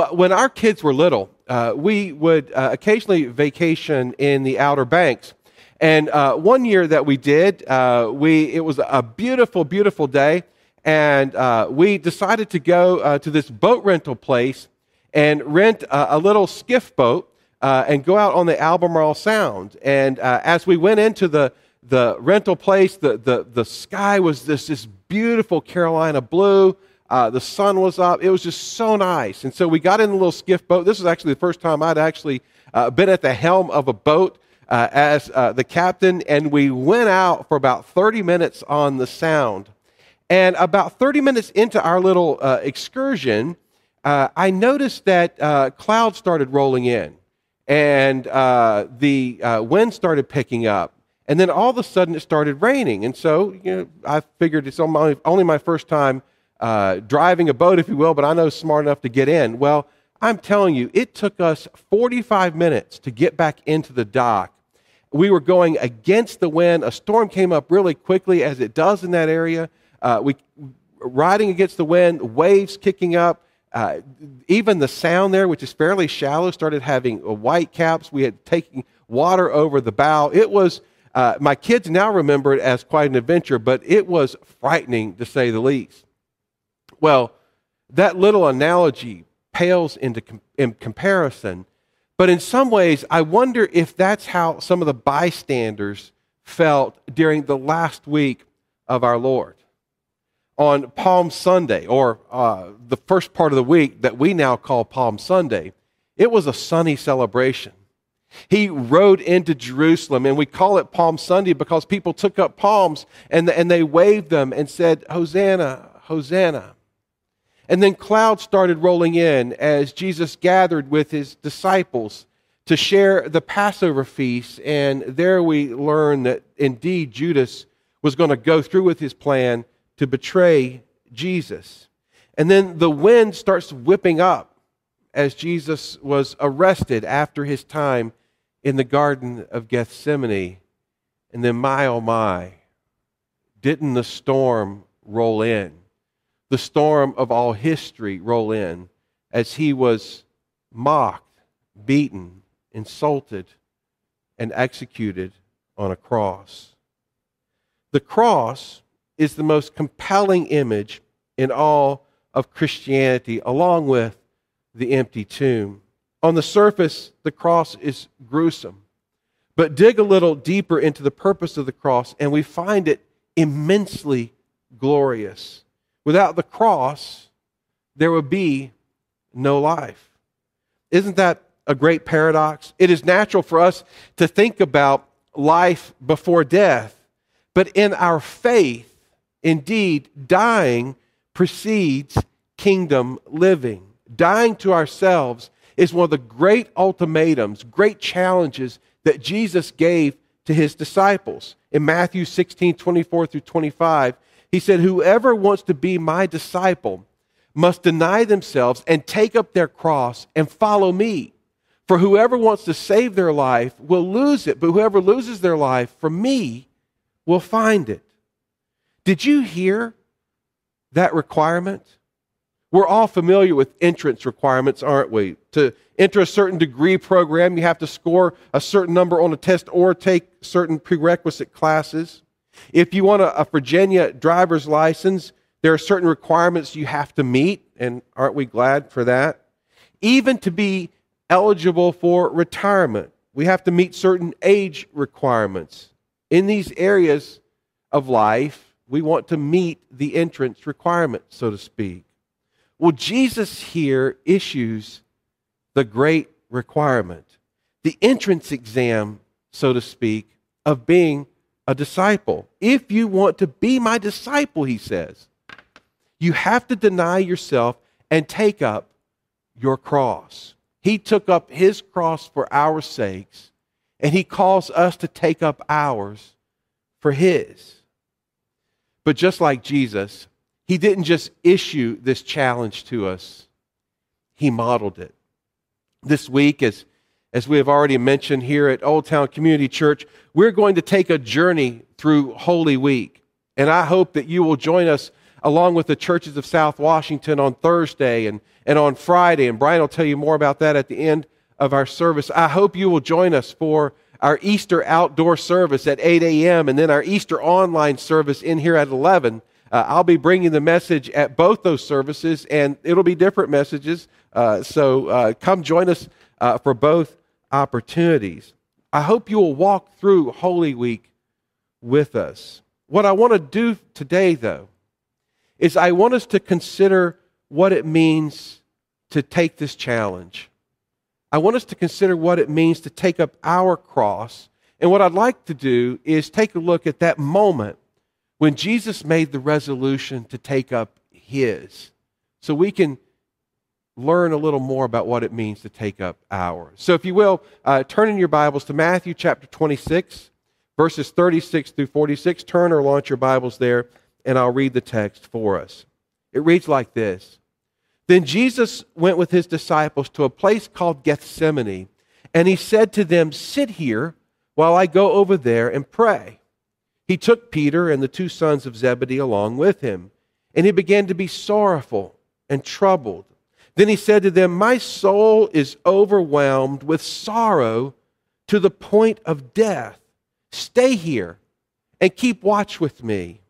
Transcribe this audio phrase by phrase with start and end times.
[0.00, 4.86] Well, when our kids were little, uh, we would uh, occasionally vacation in the Outer
[4.86, 5.34] Banks.
[5.78, 10.44] And uh, one year that we did, uh, we, it was a beautiful, beautiful day.
[10.86, 14.68] And uh, we decided to go uh, to this boat rental place
[15.12, 17.30] and rent a, a little skiff boat
[17.60, 19.76] and go out on the Albemarle Sound.
[19.82, 24.68] And as we went into the, the rental place, the, the, the sky was this,
[24.68, 26.74] this beautiful Carolina blue.
[27.10, 28.22] Uh, the sun was up.
[28.22, 29.42] It was just so nice.
[29.42, 30.84] And so we got in the little skiff boat.
[30.84, 32.40] This was actually the first time I'd actually
[32.72, 34.38] uh, been at the helm of a boat
[34.68, 36.22] uh, as uh, the captain.
[36.22, 39.70] And we went out for about 30 minutes on the sound.
[40.28, 43.56] And about 30 minutes into our little uh, excursion,
[44.04, 45.36] uh, I noticed that
[45.78, 47.16] clouds started rolling in
[47.66, 50.94] and the wind started picking up.
[51.26, 53.04] And then all of a sudden it started raining.
[53.04, 56.22] And so you know, I figured it's only my first time
[56.60, 59.58] uh, driving a boat, if you will, but I know smart enough to get in.
[59.58, 59.88] Well,
[60.20, 64.52] I'm telling you, it took us 45 minutes to get back into the dock.
[65.12, 66.84] We were going against the wind.
[66.84, 69.70] A storm came up really quickly, as it does in that area.
[70.02, 70.36] Uh, we
[71.00, 73.42] riding against the wind, waves kicking up.
[73.72, 74.00] Uh,
[74.46, 78.12] even the sound there, which is fairly shallow, started having white caps.
[78.12, 80.30] We had taken water over the bow.
[80.32, 80.82] It was
[81.14, 85.24] uh, my kids now remember it as quite an adventure, but it was frightening to
[85.24, 86.04] say the least.
[87.00, 87.32] Well,
[87.92, 91.66] that little analogy pales into com- in comparison,
[92.16, 96.12] but in some ways, I wonder if that's how some of the bystanders
[96.42, 98.44] felt during the last week
[98.86, 99.56] of our Lord.
[100.58, 104.84] On Palm Sunday, or uh, the first part of the week that we now call
[104.84, 105.72] Palm Sunday,
[106.16, 107.72] it was a sunny celebration.
[108.48, 113.06] He rode into Jerusalem, and we call it Palm Sunday because people took up palms
[113.30, 116.74] and, and they waved them and said, Hosanna, Hosanna.
[117.70, 122.26] And then clouds started rolling in as Jesus gathered with his disciples
[122.66, 124.60] to share the Passover feast.
[124.64, 127.66] And there we learn that indeed Judas
[128.02, 129.64] was going to go through with his plan
[129.98, 130.82] to betray
[131.12, 131.86] Jesus.
[132.36, 134.56] And then the wind starts whipping up
[135.14, 138.12] as Jesus was arrested after his time
[138.64, 140.56] in the Garden of Gethsemane.
[141.32, 142.54] And then, my oh my,
[143.62, 145.79] didn't the storm roll in?
[146.50, 148.88] The storm of all history roll in
[149.32, 150.24] as he was
[150.72, 151.40] mocked,
[151.84, 153.46] beaten, insulted,
[154.36, 155.32] and executed
[155.78, 156.74] on a cross.
[157.92, 158.82] The cross
[159.16, 161.00] is the most compelling image
[161.36, 164.16] in all of Christianity, along with
[164.74, 165.82] the empty tomb.
[166.22, 168.82] On the surface, the cross is gruesome.
[169.56, 173.04] But dig a little deeper into the purpose of the cross, and we find it
[173.36, 174.32] immensely
[174.78, 175.64] glorious.
[176.04, 177.28] Without the cross,
[177.96, 178.72] there would be
[179.34, 180.10] no life.
[180.90, 182.72] Isn't that a great paradox?
[182.78, 183.84] It is natural for us
[184.16, 187.00] to think about life before death,
[187.54, 188.96] but in our faith,
[189.42, 190.96] indeed, dying
[191.34, 192.18] precedes
[192.56, 193.86] kingdom living.
[194.14, 200.52] Dying to ourselves is one of the great ultimatums, great challenges that Jesus gave to
[200.52, 201.56] his disciples.
[201.70, 204.16] In Matthew 16 24 through 25,
[204.52, 207.06] he said, Whoever wants to be my disciple
[207.54, 211.32] must deny themselves and take up their cross and follow me.
[211.88, 215.94] For whoever wants to save their life will lose it, but whoever loses their life
[215.98, 216.68] for me
[217.26, 218.04] will find it.
[219.04, 219.94] Did you hear
[220.92, 221.98] that requirement?
[222.70, 225.36] We're all familiar with entrance requirements, aren't we?
[225.52, 229.36] To enter a certain degree program, you have to score a certain number on a
[229.36, 232.22] test or take certain prerequisite classes.
[232.72, 235.32] If you want a, a Virginia driver's license,
[235.62, 239.46] there are certain requirements you have to meet, and aren't we glad for that?
[240.00, 240.90] Even to be
[241.28, 245.90] eligible for retirement, we have to meet certain age requirements.
[246.30, 247.40] In these areas
[247.92, 252.04] of life, we want to meet the entrance requirement, so to speak.
[252.78, 255.02] Well, Jesus here issues
[255.74, 257.38] the great requirement,
[257.84, 259.20] the entrance exam,
[259.52, 260.36] so to speak,
[260.66, 261.26] of being
[261.70, 262.48] a disciple.
[262.60, 265.28] If you want to be my disciple, he says,
[266.18, 267.76] you have to deny yourself
[268.10, 268.90] and take up
[269.56, 270.54] your cross.
[270.82, 273.52] He took up his cross for our sakes,
[274.00, 276.34] and he calls us to take up ours
[276.98, 277.76] for his.
[279.04, 280.26] But just like Jesus,
[280.66, 283.46] he didn't just issue this challenge to us,
[284.34, 285.14] he modeled it.
[286.02, 286.84] This week, as
[287.32, 291.10] as we have already mentioned here at Old Town Community Church, we're going to take
[291.10, 293.22] a journey through Holy Week.
[293.56, 295.10] And I hope that you will join us
[295.42, 299.46] along with the churches of South Washington on Thursday and, and on Friday.
[299.46, 301.26] And Brian will tell you more about that at the end
[301.58, 302.30] of our service.
[302.34, 306.68] I hope you will join us for our Easter outdoor service at 8 a.m.
[306.68, 309.40] and then our Easter online service in here at 11.
[309.72, 314.08] Uh, I'll be bringing the message at both those services, and it'll be different messages.
[314.32, 316.08] Uh, so uh, come join us
[316.40, 317.16] uh, for both
[317.52, 318.52] opportunities.
[318.92, 321.12] I hope you will walk through Holy Week
[321.80, 322.62] with us.
[322.86, 324.68] What I want to do today, though,
[325.58, 327.18] is I want us to consider
[327.48, 328.62] what it means
[329.10, 330.50] to take this challenge.
[331.32, 334.48] I want us to consider what it means to take up our cross.
[334.80, 337.78] And what I'd like to do is take a look at that moment
[338.38, 341.90] when Jesus made the resolution to take up his,
[342.40, 342.96] so we can
[344.04, 346.72] learn a little more about what it means to take up ours.
[346.76, 350.30] So, if you will, uh, turn in your Bibles to Matthew chapter 26,
[350.76, 352.44] verses 36 through 46.
[352.44, 353.88] Turn or launch your Bibles there,
[354.24, 355.86] and I'll read the text for us.
[356.32, 357.38] It reads like this
[358.08, 361.88] Then Jesus went with his disciples to a place called Gethsemane,
[362.32, 364.14] and he said to them, Sit here
[364.54, 366.40] while I go over there and pray.
[367.08, 370.12] He took Peter and the two sons of Zebedee along with him,
[370.54, 372.16] and he began to be sorrowful
[372.48, 373.24] and troubled.
[373.76, 377.94] Then he said to them, My soul is overwhelmed with sorrow
[378.48, 379.98] to the point of death.
[380.52, 381.38] Stay here
[382.00, 383.40] and keep watch with me.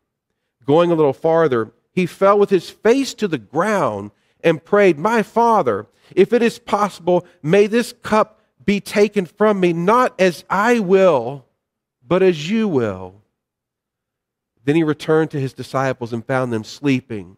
[0.65, 4.11] Going a little farther, he fell with his face to the ground
[4.43, 9.73] and prayed, My Father, if it is possible, may this cup be taken from me,
[9.73, 11.45] not as I will,
[12.07, 13.21] but as you will.
[14.63, 17.37] Then he returned to his disciples and found them sleeping.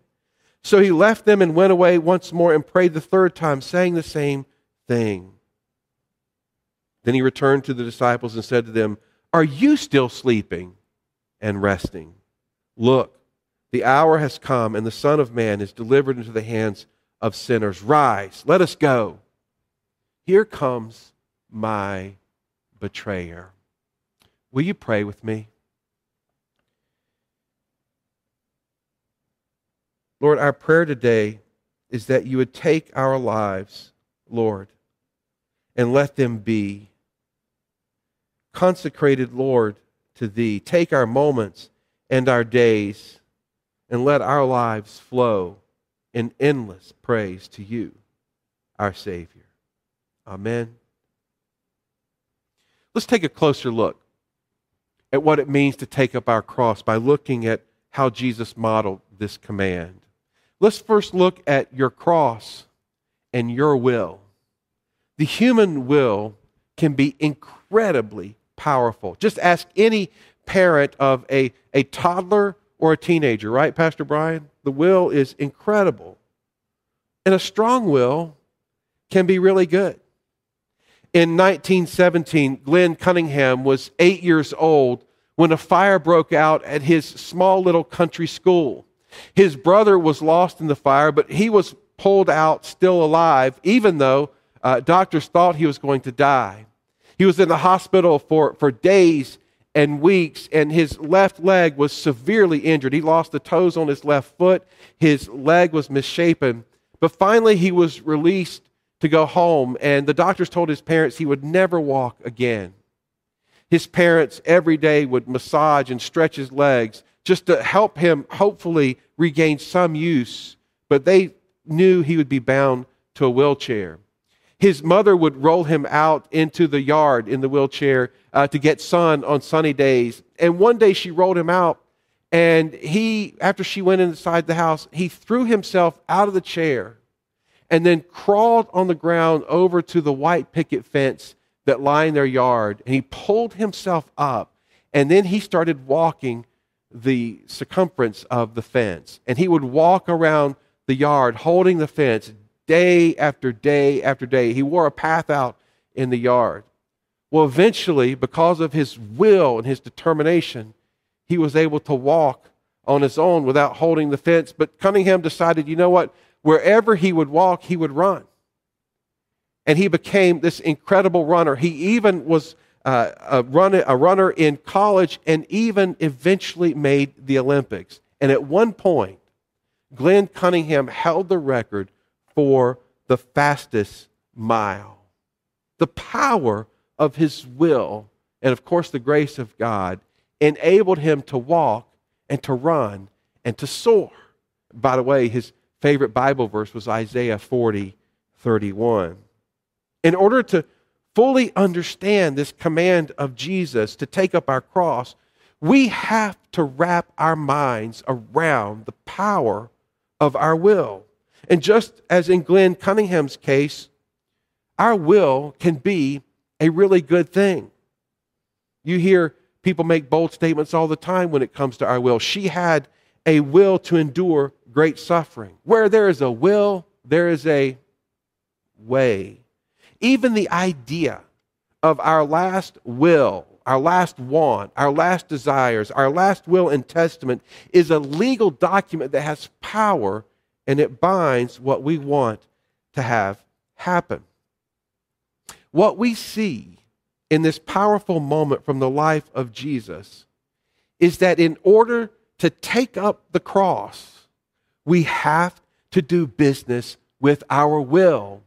[0.63, 3.95] So he left them and went away once more and prayed the third time, saying
[3.95, 4.45] the same
[4.87, 5.33] thing.
[7.03, 8.97] Then he returned to the disciples and said to them,
[9.33, 10.75] Are you still sleeping
[11.39, 12.13] and resting?
[12.77, 13.19] Look,
[13.71, 16.85] the hour has come, and the Son of Man is delivered into the hands
[17.21, 17.81] of sinners.
[17.81, 19.19] Rise, let us go.
[20.25, 21.13] Here comes
[21.49, 22.15] my
[22.79, 23.51] betrayer.
[24.51, 25.47] Will you pray with me?
[30.21, 31.39] Lord, our prayer today
[31.89, 33.91] is that you would take our lives,
[34.29, 34.67] Lord,
[35.75, 36.89] and let them be
[38.53, 39.77] consecrated, Lord,
[40.15, 40.59] to Thee.
[40.59, 41.71] Take our moments
[42.07, 43.19] and our days
[43.89, 45.57] and let our lives flow
[46.13, 47.91] in endless praise to you,
[48.77, 49.47] our Savior.
[50.27, 50.75] Amen.
[52.93, 53.99] Let's take a closer look
[55.11, 59.01] at what it means to take up our cross by looking at how Jesus modeled
[59.17, 60.00] this command.
[60.61, 62.65] Let's first look at your cross
[63.33, 64.19] and your will.
[65.17, 66.35] The human will
[66.77, 69.15] can be incredibly powerful.
[69.19, 70.11] Just ask any
[70.45, 74.51] parent of a, a toddler or a teenager, right, Pastor Brian?
[74.63, 76.19] The will is incredible.
[77.25, 78.37] And a strong will
[79.09, 79.99] can be really good.
[81.11, 87.03] In 1917, Glenn Cunningham was eight years old when a fire broke out at his
[87.03, 88.85] small little country school.
[89.35, 93.97] His brother was lost in the fire, but he was pulled out still alive, even
[93.97, 94.29] though
[94.63, 96.65] uh, doctors thought he was going to die.
[97.17, 99.37] He was in the hospital for, for days
[99.75, 102.93] and weeks, and his left leg was severely injured.
[102.93, 104.67] He lost the toes on his left foot,
[104.99, 106.65] his leg was misshapen.
[106.99, 108.63] But finally, he was released
[108.99, 112.73] to go home, and the doctors told his parents he would never walk again.
[113.69, 118.97] His parents every day would massage and stretch his legs just to help him hopefully
[119.17, 120.57] regain some use,
[120.89, 121.33] but they
[121.65, 122.85] knew he would be bound
[123.15, 123.99] to a wheelchair.
[124.57, 128.79] His mother would roll him out into the yard in the wheelchair uh, to get
[128.79, 130.21] sun on sunny days.
[130.37, 131.81] And one day she rolled him out,
[132.31, 136.97] and he, after she went inside the house, he threw himself out of the chair
[137.69, 141.35] and then crawled on the ground over to the white picket fence
[141.65, 142.83] that lined their yard.
[142.85, 144.53] And he pulled himself up,
[144.93, 146.45] and then he started walking
[146.93, 149.19] the circumference of the fence.
[149.27, 150.55] And he would walk around
[150.87, 152.33] the yard holding the fence
[152.67, 154.53] day after day after day.
[154.53, 155.57] He wore a path out
[155.93, 156.63] in the yard.
[157.29, 160.73] Well, eventually, because of his will and his determination,
[161.27, 162.49] he was able to walk
[162.85, 164.51] on his own without holding the fence.
[164.51, 166.13] But Cunningham decided, you know what?
[166.41, 168.25] wherever he would walk, he would run.
[169.65, 171.55] And he became this incredible runner.
[171.55, 177.37] He even was uh, a, run, a runner in college and even eventually made the
[177.37, 177.99] Olympics.
[178.19, 179.19] And at one point,
[179.93, 181.91] Glenn Cunningham held the record
[182.33, 184.99] for the fastest mile.
[185.77, 188.09] The power of his will
[188.41, 189.99] and, of course, the grace of God
[190.39, 191.87] enabled him to walk
[192.29, 193.09] and to run
[193.45, 194.11] and to soar.
[194.73, 197.95] By the way, his favorite Bible verse was Isaiah 40
[198.37, 199.17] 31.
[200.03, 200.65] In order to
[201.15, 205.15] fully understand this command of Jesus to take up our cross,
[205.59, 209.69] we have to wrap our minds around the power
[210.19, 211.05] of our will.
[211.49, 213.89] And just as in Glenn Cunningham's case,
[214.79, 216.21] our will can be
[216.59, 217.71] a really good thing.
[218.83, 222.19] You hear people make bold statements all the time when it comes to our will.
[222.19, 222.87] She had
[223.25, 225.57] a will to endure great suffering.
[225.63, 227.77] Where there is a will, there is a
[228.79, 229.40] way.
[230.01, 231.21] Even the idea
[231.81, 237.41] of our last will, our last want, our last desires, our last will and testament
[237.71, 240.25] is a legal document that has power
[240.67, 242.47] and it binds what we want
[242.93, 243.43] to have
[243.75, 244.23] happen.
[245.71, 246.77] What we see
[247.29, 250.25] in this powerful moment from the life of Jesus
[250.99, 254.27] is that in order to take up the cross,
[254.85, 258.41] we have to do business with our will.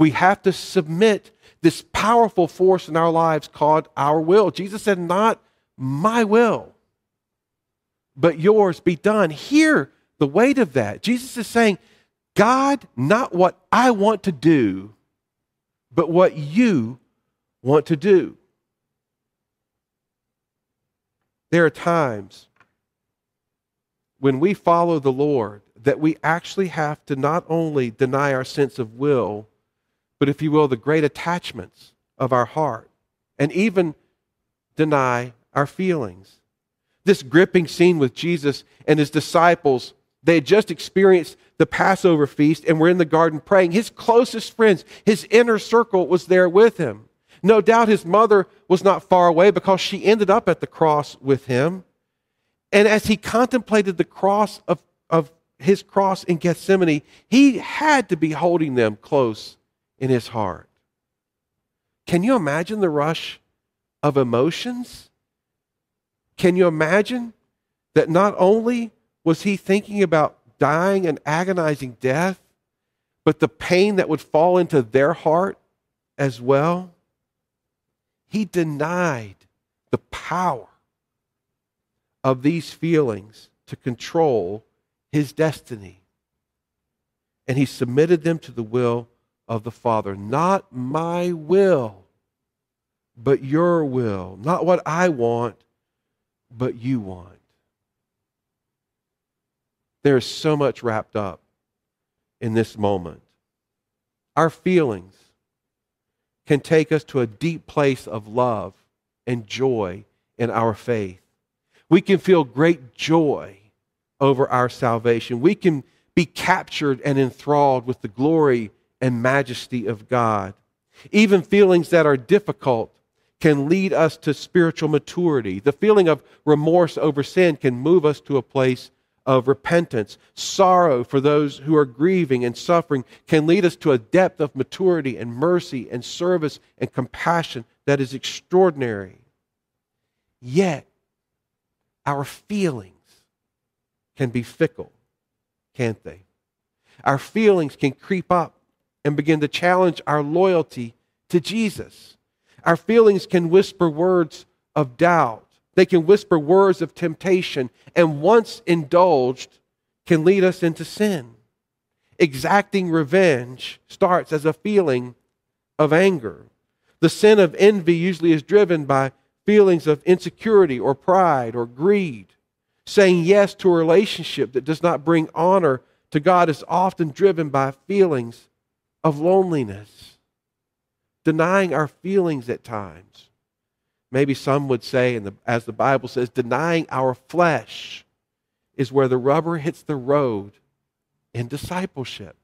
[0.00, 1.30] We have to submit
[1.60, 4.50] this powerful force in our lives called our will.
[4.50, 5.42] Jesus said, Not
[5.76, 6.72] my will,
[8.16, 9.28] but yours be done.
[9.28, 11.02] Hear the weight of that.
[11.02, 11.76] Jesus is saying,
[12.34, 14.94] God, not what I want to do,
[15.92, 16.98] but what you
[17.62, 18.38] want to do.
[21.50, 22.48] There are times
[24.18, 28.78] when we follow the Lord that we actually have to not only deny our sense
[28.78, 29.46] of will,
[30.20, 32.90] but if you will, the great attachments of our heart,
[33.38, 33.94] and even
[34.76, 36.36] deny our feelings.
[37.04, 42.64] This gripping scene with Jesus and his disciples, they had just experienced the Passover feast
[42.66, 43.72] and were in the garden praying.
[43.72, 47.08] His closest friends, his inner circle was there with him.
[47.42, 51.16] No doubt his mother was not far away because she ended up at the cross
[51.22, 51.84] with him.
[52.70, 58.16] And as he contemplated the cross of, of his cross in Gethsemane, he had to
[58.18, 59.56] be holding them close
[60.00, 60.68] in his heart.
[62.06, 63.38] Can you imagine the rush
[64.02, 65.10] of emotions?
[66.36, 67.34] Can you imagine
[67.94, 68.90] that not only
[69.22, 72.40] was he thinking about dying and agonizing death,
[73.24, 75.58] but the pain that would fall into their heart
[76.16, 76.92] as well?
[78.26, 79.36] He denied
[79.90, 80.68] the power
[82.24, 84.64] of these feelings to control
[85.12, 86.00] his destiny.
[87.46, 89.08] And he submitted them to the will
[89.50, 90.14] of the Father.
[90.14, 92.04] Not my will,
[93.16, 94.38] but your will.
[94.40, 95.56] Not what I want,
[96.56, 97.40] but you want.
[100.04, 101.40] There's so much wrapped up
[102.40, 103.20] in this moment.
[104.36, 105.16] Our feelings
[106.46, 108.72] can take us to a deep place of love
[109.26, 110.04] and joy
[110.38, 111.20] in our faith.
[111.90, 113.56] We can feel great joy
[114.20, 115.40] over our salvation.
[115.40, 115.82] We can
[116.14, 120.54] be captured and enthralled with the glory and majesty of God.
[121.10, 122.94] Even feelings that are difficult
[123.40, 125.60] can lead us to spiritual maturity.
[125.60, 128.90] The feeling of remorse over sin can move us to a place
[129.24, 130.18] of repentance.
[130.34, 134.54] Sorrow for those who are grieving and suffering can lead us to a depth of
[134.54, 139.18] maturity and mercy and service and compassion that is extraordinary.
[140.40, 140.86] Yet,
[142.04, 142.94] our feelings
[144.16, 144.92] can be fickle,
[145.74, 146.22] can't they?
[147.04, 148.54] Our feelings can creep up
[149.04, 150.94] and begin to challenge our loyalty
[151.28, 152.16] to Jesus.
[152.64, 155.46] Our feelings can whisper words of doubt
[155.80, 159.60] they can whisper words of temptation, and once indulged,
[160.04, 161.36] can lead us into sin.
[162.18, 165.14] Exacting revenge starts as a feeling
[165.78, 166.44] of anger.
[167.00, 169.12] The sin of envy usually is driven by
[169.46, 172.26] feelings of insecurity or pride or greed.
[172.84, 175.80] Saying yes to a relationship that does not bring honor
[176.10, 178.49] to God is often driven by feelings
[179.02, 180.18] of loneliness.
[181.24, 183.30] Denying our feelings at times
[184.10, 188.04] maybe some would say, and as the Bible says, denying our flesh
[188.76, 190.52] is where the rubber hits the road
[191.32, 192.36] in discipleship.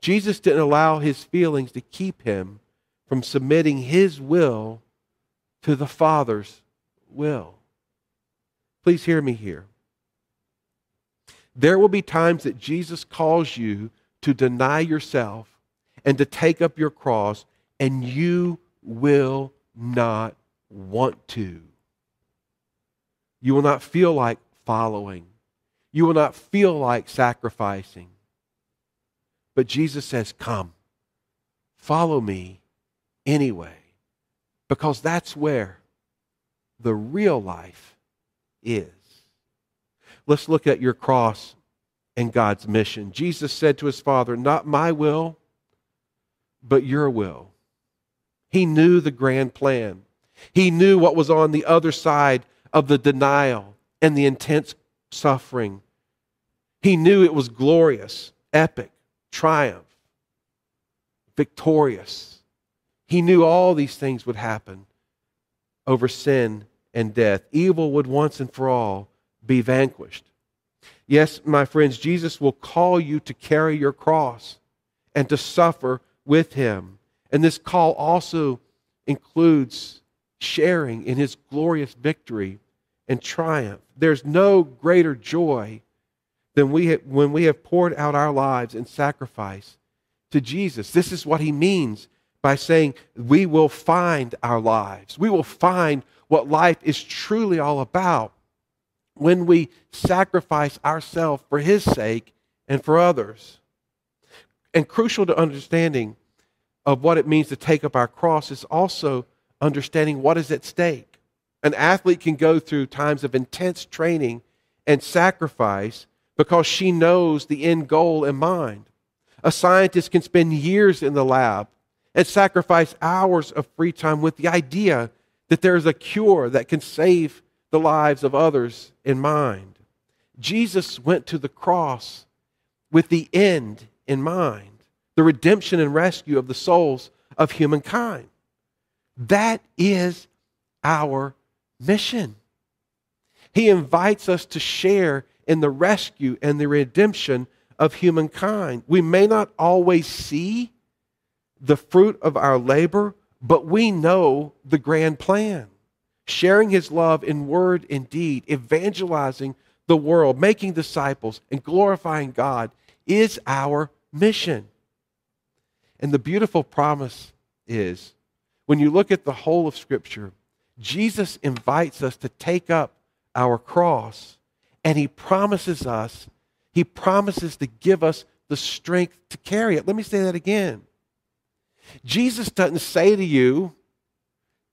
[0.00, 2.60] Jesus didn't allow his feelings to keep him
[3.06, 4.80] from submitting his will
[5.62, 6.62] to the Father's
[7.10, 7.54] will.
[8.84, 9.64] Please hear me here.
[11.56, 13.90] There will be times that Jesus calls you
[14.22, 15.57] to deny yourself
[16.04, 17.44] and to take up your cross,
[17.80, 20.36] and you will not
[20.70, 21.62] want to.
[23.40, 25.26] You will not feel like following.
[25.92, 28.08] You will not feel like sacrificing.
[29.54, 30.74] But Jesus says, Come,
[31.76, 32.60] follow me
[33.26, 33.76] anyway,
[34.68, 35.78] because that's where
[36.80, 37.96] the real life
[38.62, 38.86] is.
[40.26, 41.54] Let's look at your cross
[42.16, 43.12] and God's mission.
[43.12, 45.38] Jesus said to his Father, Not my will,
[46.62, 47.50] but your will.
[48.50, 50.02] He knew the grand plan.
[50.52, 54.74] He knew what was on the other side of the denial and the intense
[55.10, 55.82] suffering.
[56.82, 58.92] He knew it was glorious, epic,
[59.32, 59.84] triumph,
[61.36, 62.38] victorious.
[63.06, 64.86] He knew all these things would happen
[65.86, 67.42] over sin and death.
[67.52, 69.08] Evil would once and for all
[69.44, 70.24] be vanquished.
[71.06, 74.58] Yes, my friends, Jesus will call you to carry your cross
[75.14, 76.98] and to suffer with him.
[77.30, 78.60] And this call also
[79.06, 80.02] includes
[80.38, 82.60] sharing in his glorious victory
[83.08, 83.80] and triumph.
[83.96, 85.80] There's no greater joy
[86.54, 89.78] than we have, when we have poured out our lives in sacrifice
[90.30, 90.92] to Jesus.
[90.92, 92.08] This is what he means
[92.42, 95.18] by saying we will find our lives.
[95.18, 98.32] We will find what life is truly all about
[99.14, 102.34] when we sacrifice ourselves for his sake
[102.68, 103.58] and for others.
[104.78, 106.14] And crucial to understanding
[106.86, 109.26] of what it means to take up our cross is also
[109.60, 111.18] understanding what is at stake.
[111.64, 114.40] An athlete can go through times of intense training
[114.86, 116.06] and sacrifice
[116.36, 118.84] because she knows the end goal in mind.
[119.42, 121.66] A scientist can spend years in the lab
[122.14, 125.10] and sacrifice hours of free time with the idea
[125.48, 127.42] that there is a cure that can save
[127.72, 129.80] the lives of others in mind.
[130.38, 132.26] Jesus went to the cross
[132.92, 134.78] with the end in mind
[135.14, 138.28] the redemption and rescue of the souls of humankind.
[139.16, 140.28] That is
[140.84, 141.34] our
[141.80, 142.36] mission.
[143.52, 148.84] He invites us to share in the rescue and the redemption of humankind.
[148.86, 150.70] We may not always see
[151.60, 155.66] the fruit of our labor, but we know the grand plan.
[156.28, 159.56] Sharing his love in word and deed, evangelizing
[159.88, 162.70] the world, making disciples, and glorifying God
[163.04, 164.68] is our mission.
[166.00, 167.32] And the beautiful promise
[167.66, 168.14] is
[168.66, 170.32] when you look at the whole of Scripture,
[170.78, 172.92] Jesus invites us to take up
[173.34, 174.38] our cross
[174.84, 176.28] and he promises us,
[176.72, 179.86] he promises to give us the strength to carry it.
[179.86, 180.82] Let me say that again.
[182.04, 183.74] Jesus doesn't say to you,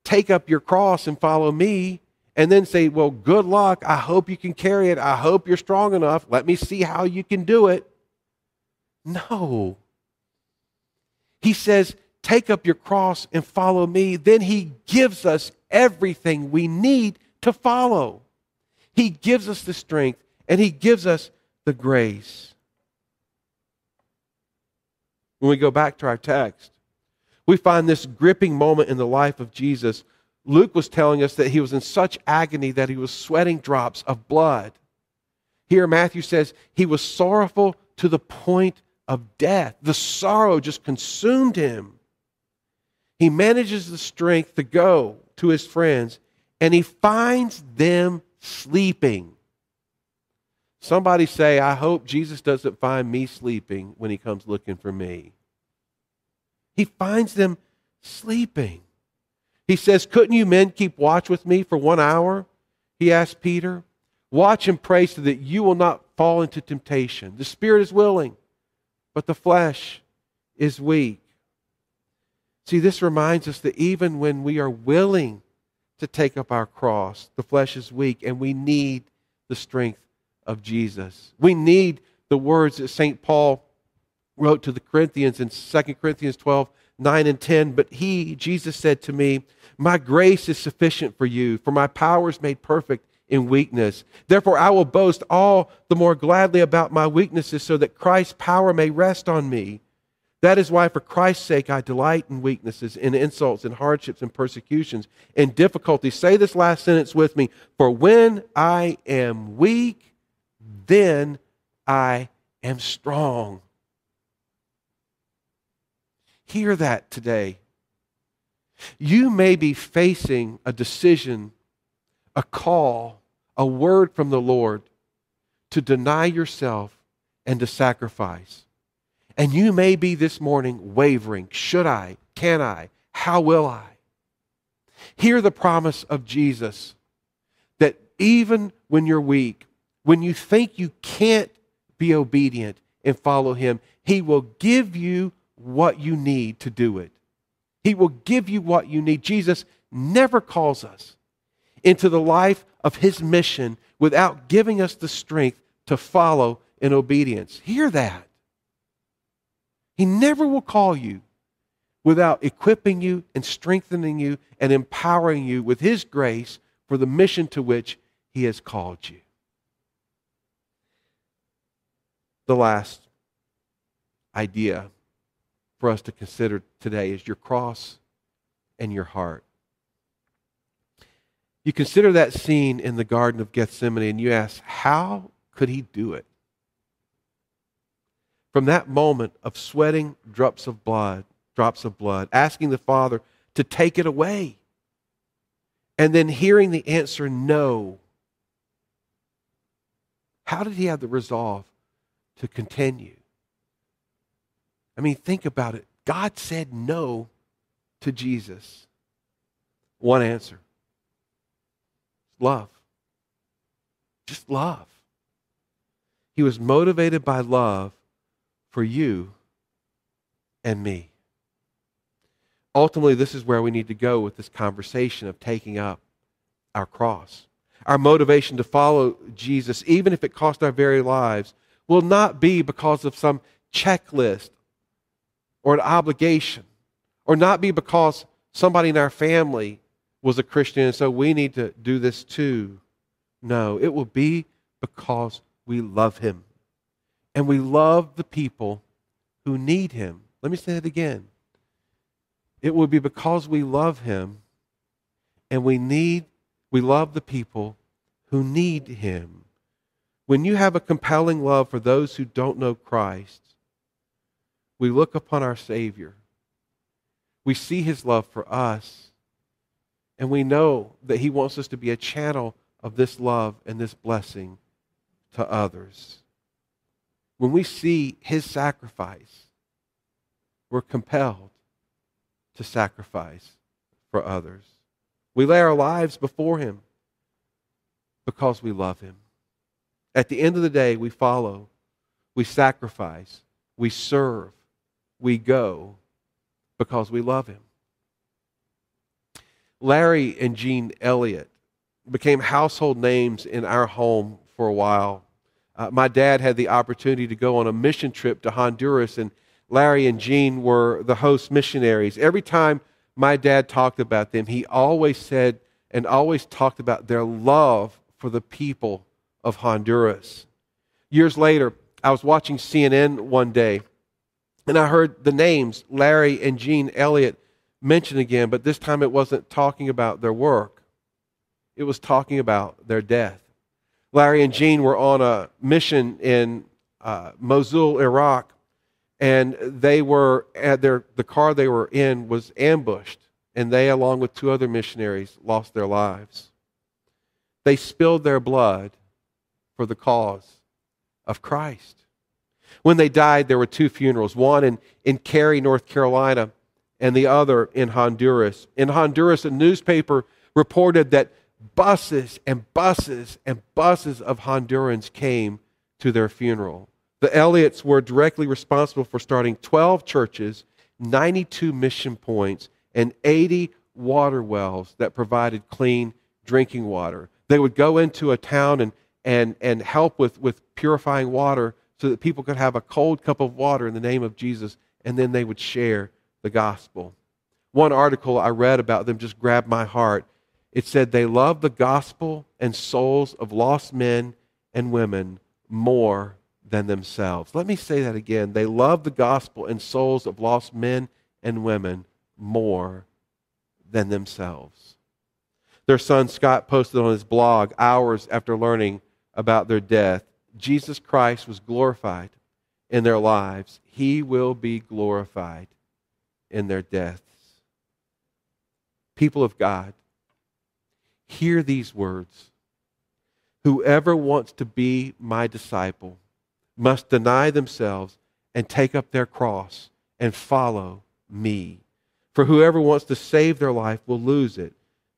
[0.03, 2.01] take up your cross and follow me,
[2.35, 3.83] and then say, well, good luck.
[3.85, 4.97] I hope you can carry it.
[4.97, 6.25] I hope you're strong enough.
[6.29, 7.89] Let me see how you can do it.
[9.05, 9.77] No.
[11.41, 14.15] He says, Take up your cross and follow me.
[14.15, 18.23] Then he gives us everything we need to follow.
[18.95, 21.29] He gives us the strength and he gives us
[21.65, 22.55] the grace.
[25.37, 26.71] When we go back to our text,
[27.45, 30.03] we find this gripping moment in the life of Jesus.
[30.45, 34.03] Luke was telling us that he was in such agony that he was sweating drops
[34.07, 34.71] of blood.
[35.67, 39.75] Here, Matthew says he was sorrowful to the point of death.
[39.81, 41.95] The sorrow just consumed him
[43.17, 46.19] he manages the strength to go to his friends
[46.59, 49.33] and he finds them sleeping.
[50.81, 55.31] Somebody say, I hope Jesus doesn't find me sleeping when he comes looking for me.
[56.75, 57.57] He finds them
[58.01, 58.81] sleeping.
[59.67, 62.45] He says, Couldn't you men keep watch with me for one hour?
[62.99, 63.83] He asked Peter.
[64.29, 67.35] Watch and pray so that you will not fall into temptation.
[67.37, 68.35] The spirit is willing,
[69.15, 70.03] but the flesh
[70.55, 71.21] is weak.
[72.67, 75.41] See, this reminds us that even when we are willing
[75.99, 79.05] to take up our cross, the flesh is weak and we need
[79.47, 80.01] the strength
[80.45, 81.33] of Jesus.
[81.39, 83.21] We need the words that St.
[83.21, 83.63] Paul
[84.37, 87.71] wrote to the Corinthians in 2 Corinthians 12 9 and 10.
[87.73, 89.45] But he, Jesus, said to me,
[89.77, 94.03] My grace is sufficient for you, for my power is made perfect in weakness.
[94.27, 98.73] Therefore, I will boast all the more gladly about my weaknesses, so that Christ's power
[98.73, 99.81] may rest on me.
[100.41, 104.29] That is why, for Christ's sake, I delight in weaknesses, in insults, in hardships, in
[104.29, 106.13] persecutions, in difficulties.
[106.13, 107.49] Say this last sentence with me.
[107.77, 110.13] For when I am weak,
[110.85, 111.39] then
[111.87, 112.29] I
[112.61, 113.61] am strong.
[116.45, 117.57] Hear that today.
[118.99, 121.53] You may be facing a decision,
[122.35, 123.21] a call,
[123.57, 124.81] a word from the Lord
[125.71, 126.97] to deny yourself
[127.45, 128.65] and to sacrifice.
[129.37, 132.17] And you may be this morning wavering should I?
[132.35, 132.89] Can I?
[133.11, 133.83] How will I?
[135.15, 136.95] Hear the promise of Jesus
[137.79, 139.65] that even when you're weak,
[140.03, 141.51] when you think you can't
[141.97, 147.11] be obedient and follow Him, He will give you what you need to do it.
[147.83, 149.21] He will give you what you need.
[149.21, 151.15] Jesus never calls us
[151.85, 157.61] into the life of His mission without giving us the strength to follow in obedience.
[157.63, 158.27] Hear that.
[159.95, 161.21] He never will call you
[162.03, 167.47] without equipping you and strengthening you and empowering you with His grace for the mission
[167.47, 167.97] to which
[168.33, 169.21] He has called you.
[172.47, 173.07] The last
[174.35, 174.91] idea
[175.79, 177.99] for us to consider today is your cross
[178.77, 179.44] and your heart.
[181.65, 185.81] You consider that scene in the Garden of Gethsemane and you ask, how could he
[185.81, 186.25] do it?
[188.53, 191.25] From that moment of sweating drops of blood,
[191.55, 193.21] drops of blood, asking the Father
[193.55, 194.57] to take it away,
[195.97, 197.97] and then hearing the answer no.
[200.45, 201.65] How did he have the resolve
[202.37, 203.15] to continue?
[204.97, 205.85] I mean, think about it.
[206.05, 207.27] God said no
[208.01, 208.85] to Jesus.
[209.97, 210.59] One answer
[212.39, 212.69] love.
[214.27, 214.87] Just love.
[216.35, 217.93] He was motivated by love
[218.71, 219.33] for you
[220.63, 221.11] and me.
[222.73, 226.01] Ultimately, this is where we need to go with this conversation of taking up
[226.73, 227.47] our cross.
[227.85, 231.53] Our motivation to follow Jesus, even if it costs our very lives,
[231.87, 233.39] will not be because of some
[233.73, 234.49] checklist
[235.63, 236.63] or an obligation,
[237.25, 239.79] or not be because somebody in our family
[240.25, 242.79] was a Christian and so we need to do this too.
[243.43, 244.45] No, it will be
[244.81, 246.43] because we love him.
[247.35, 248.81] And we love the people
[249.45, 250.21] who need him.
[250.41, 251.27] Let me say it again.
[252.59, 254.41] It will be because we love him
[255.51, 256.25] and we need
[256.71, 257.77] we love the people
[258.31, 259.45] who need him.
[260.25, 263.41] When you have a compelling love for those who don't know Christ,
[264.79, 266.15] we look upon our Savior.
[267.45, 269.11] We see his love for us
[270.17, 273.79] and we know that He wants us to be a channel of this love and
[273.79, 274.57] this blessing
[275.33, 276.19] to others.
[277.37, 279.47] When we see His sacrifice,
[280.69, 281.49] we're compelled
[282.55, 283.51] to sacrifice
[284.11, 284.63] for others.
[285.33, 286.81] We lay our lives before Him
[288.25, 289.17] because we love Him.
[290.13, 291.67] At the end of the day, we follow,
[292.35, 293.41] we sacrifice,
[293.75, 294.51] we serve,
[295.19, 295.97] we go
[296.77, 297.64] because we love Him.
[299.85, 301.47] Larry and Jean Elliott
[302.09, 305.23] became household names in our home for a while.
[305.75, 309.29] Uh, my dad had the opportunity to go on a mission trip to Honduras, and
[309.69, 312.17] Larry and Jean were the host missionaries.
[312.17, 312.81] Every time
[313.15, 315.59] my dad talked about them, he always said
[315.91, 319.05] and always talked about their love for the people
[319.43, 320.47] of Honduras.
[321.11, 323.81] Years later, I was watching CNN one day,
[324.65, 327.37] and I heard the names Larry and Jean Elliott
[327.85, 330.83] mentioned again, but this time it wasn't talking about their work,
[331.75, 333.39] it was talking about their death.
[334.11, 336.65] Larry and Jean were on a mission in
[337.01, 338.53] uh, Mosul, Iraq,
[339.19, 343.19] and they were at their the car they were in was ambushed,
[343.53, 346.51] and they, along with two other missionaries, lost their lives.
[347.65, 348.91] They spilled their blood
[349.75, 350.61] for the cause
[351.25, 351.97] of Christ.
[352.83, 356.51] When they died, there were two funerals one in, in Cary, North Carolina,
[356.99, 358.67] and the other in Honduras.
[358.75, 361.31] In Honduras, a newspaper reported that
[361.75, 365.59] buses and buses and buses of Hondurans came
[365.99, 366.89] to their funeral.
[367.21, 370.63] The Elliotts were directly responsible for starting 12 churches,
[370.99, 376.13] 92 mission points, and 80 water wells that provided clean
[376.45, 377.29] drinking water.
[377.47, 378.91] They would go into a town and,
[379.23, 383.39] and, and help with, with purifying water so that people could have a cold cup
[383.39, 386.11] of water in the name of Jesus, and then they would share
[386.45, 387.15] the gospel.
[387.71, 390.27] One article I read about them just grabbed my heart.
[390.71, 394.35] It said they love the gospel and souls of lost men
[394.71, 397.55] and women more than themselves.
[397.55, 398.53] Let me say that again.
[398.53, 401.09] They love the gospel and souls of lost men
[401.41, 402.05] and women
[402.37, 403.05] more
[403.89, 404.97] than themselves.
[405.87, 409.01] Their son Scott posted on his blog hours after learning
[409.33, 410.23] about their death
[410.55, 412.29] Jesus Christ was glorified
[412.87, 413.79] in their lives.
[413.83, 415.69] He will be glorified
[416.55, 417.21] in their deaths.
[419.17, 419.93] People of God,
[421.27, 422.51] hear these words.
[423.65, 426.17] Whoever wants to be my disciple
[426.77, 428.17] must deny themselves
[428.53, 431.79] and take up their cross and follow me.
[432.33, 434.73] For whoever wants to save their life will lose it.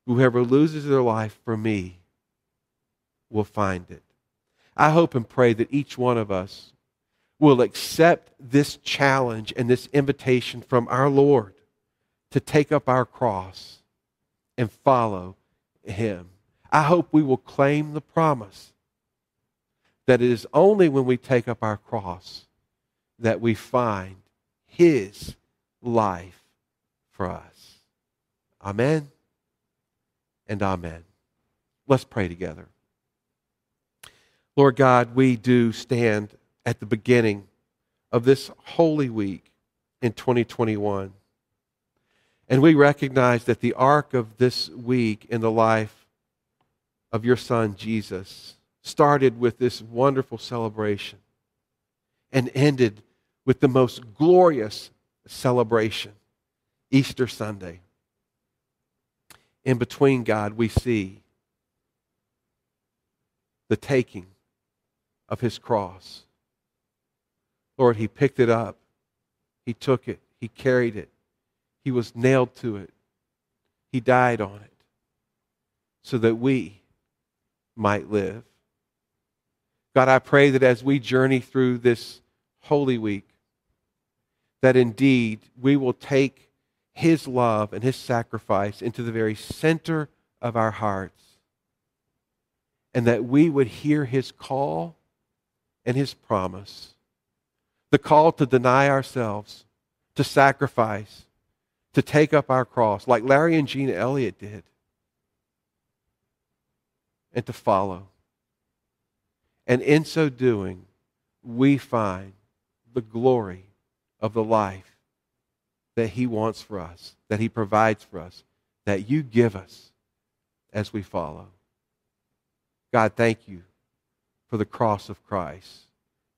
[0.06, 2.00] Whoever loses their life for me
[3.30, 4.02] will find it.
[4.76, 6.72] I hope and pray that each one of us
[7.38, 11.54] will accept this challenge and this invitation from our Lord
[12.30, 13.82] to take up our cross
[14.56, 15.36] and follow
[15.84, 16.30] Him.
[16.70, 18.72] I hope we will claim the promise
[20.06, 22.46] that it is only when we take up our cross
[23.18, 24.16] that we find
[24.66, 25.36] His
[25.80, 26.42] life
[27.10, 27.78] for us.
[28.62, 29.10] Amen
[30.46, 31.04] and amen.
[31.86, 32.66] Let's pray together.
[34.56, 36.36] Lord God, we do stand
[36.68, 37.48] at the beginning
[38.12, 39.52] of this holy week
[40.02, 41.14] in 2021.
[42.46, 46.04] And we recognize that the arc of this week in the life
[47.10, 51.20] of your son Jesus started with this wonderful celebration
[52.30, 53.00] and ended
[53.46, 54.90] with the most glorious
[55.26, 56.12] celebration,
[56.90, 57.80] Easter Sunday.
[59.64, 61.22] In between, God, we see
[63.70, 64.26] the taking
[65.30, 66.24] of his cross.
[67.78, 68.76] Lord, he picked it up,
[69.64, 71.08] he took it, he carried it,
[71.84, 72.90] he was nailed to it,
[73.92, 74.72] he died on it
[76.02, 76.82] so that we
[77.76, 78.42] might live.
[79.94, 82.20] God, I pray that as we journey through this
[82.62, 83.28] Holy Week,
[84.60, 86.50] that indeed we will take
[86.92, 90.08] his love and his sacrifice into the very center
[90.42, 91.22] of our hearts,
[92.92, 94.96] and that we would hear his call
[95.84, 96.94] and his promise
[97.90, 99.64] the call to deny ourselves,
[100.14, 101.24] to sacrifice,
[101.94, 104.64] to take up our cross, like Larry and Gina Elliott did,
[107.32, 108.08] and to follow.
[109.66, 110.86] And in so doing,
[111.42, 112.32] we find
[112.92, 113.64] the glory
[114.20, 114.96] of the life
[115.94, 118.44] that He wants for us, that He provides for us,
[118.84, 119.90] that you give us
[120.72, 121.48] as we follow.
[122.92, 123.62] God, thank you
[124.48, 125.87] for the cross of Christ.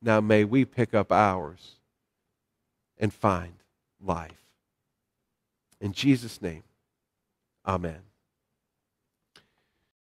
[0.02, 1.76] Now may we pick up ours
[2.98, 3.54] and find
[4.00, 4.44] life.
[5.80, 6.62] In Jesus' name,
[7.66, 8.10] amen.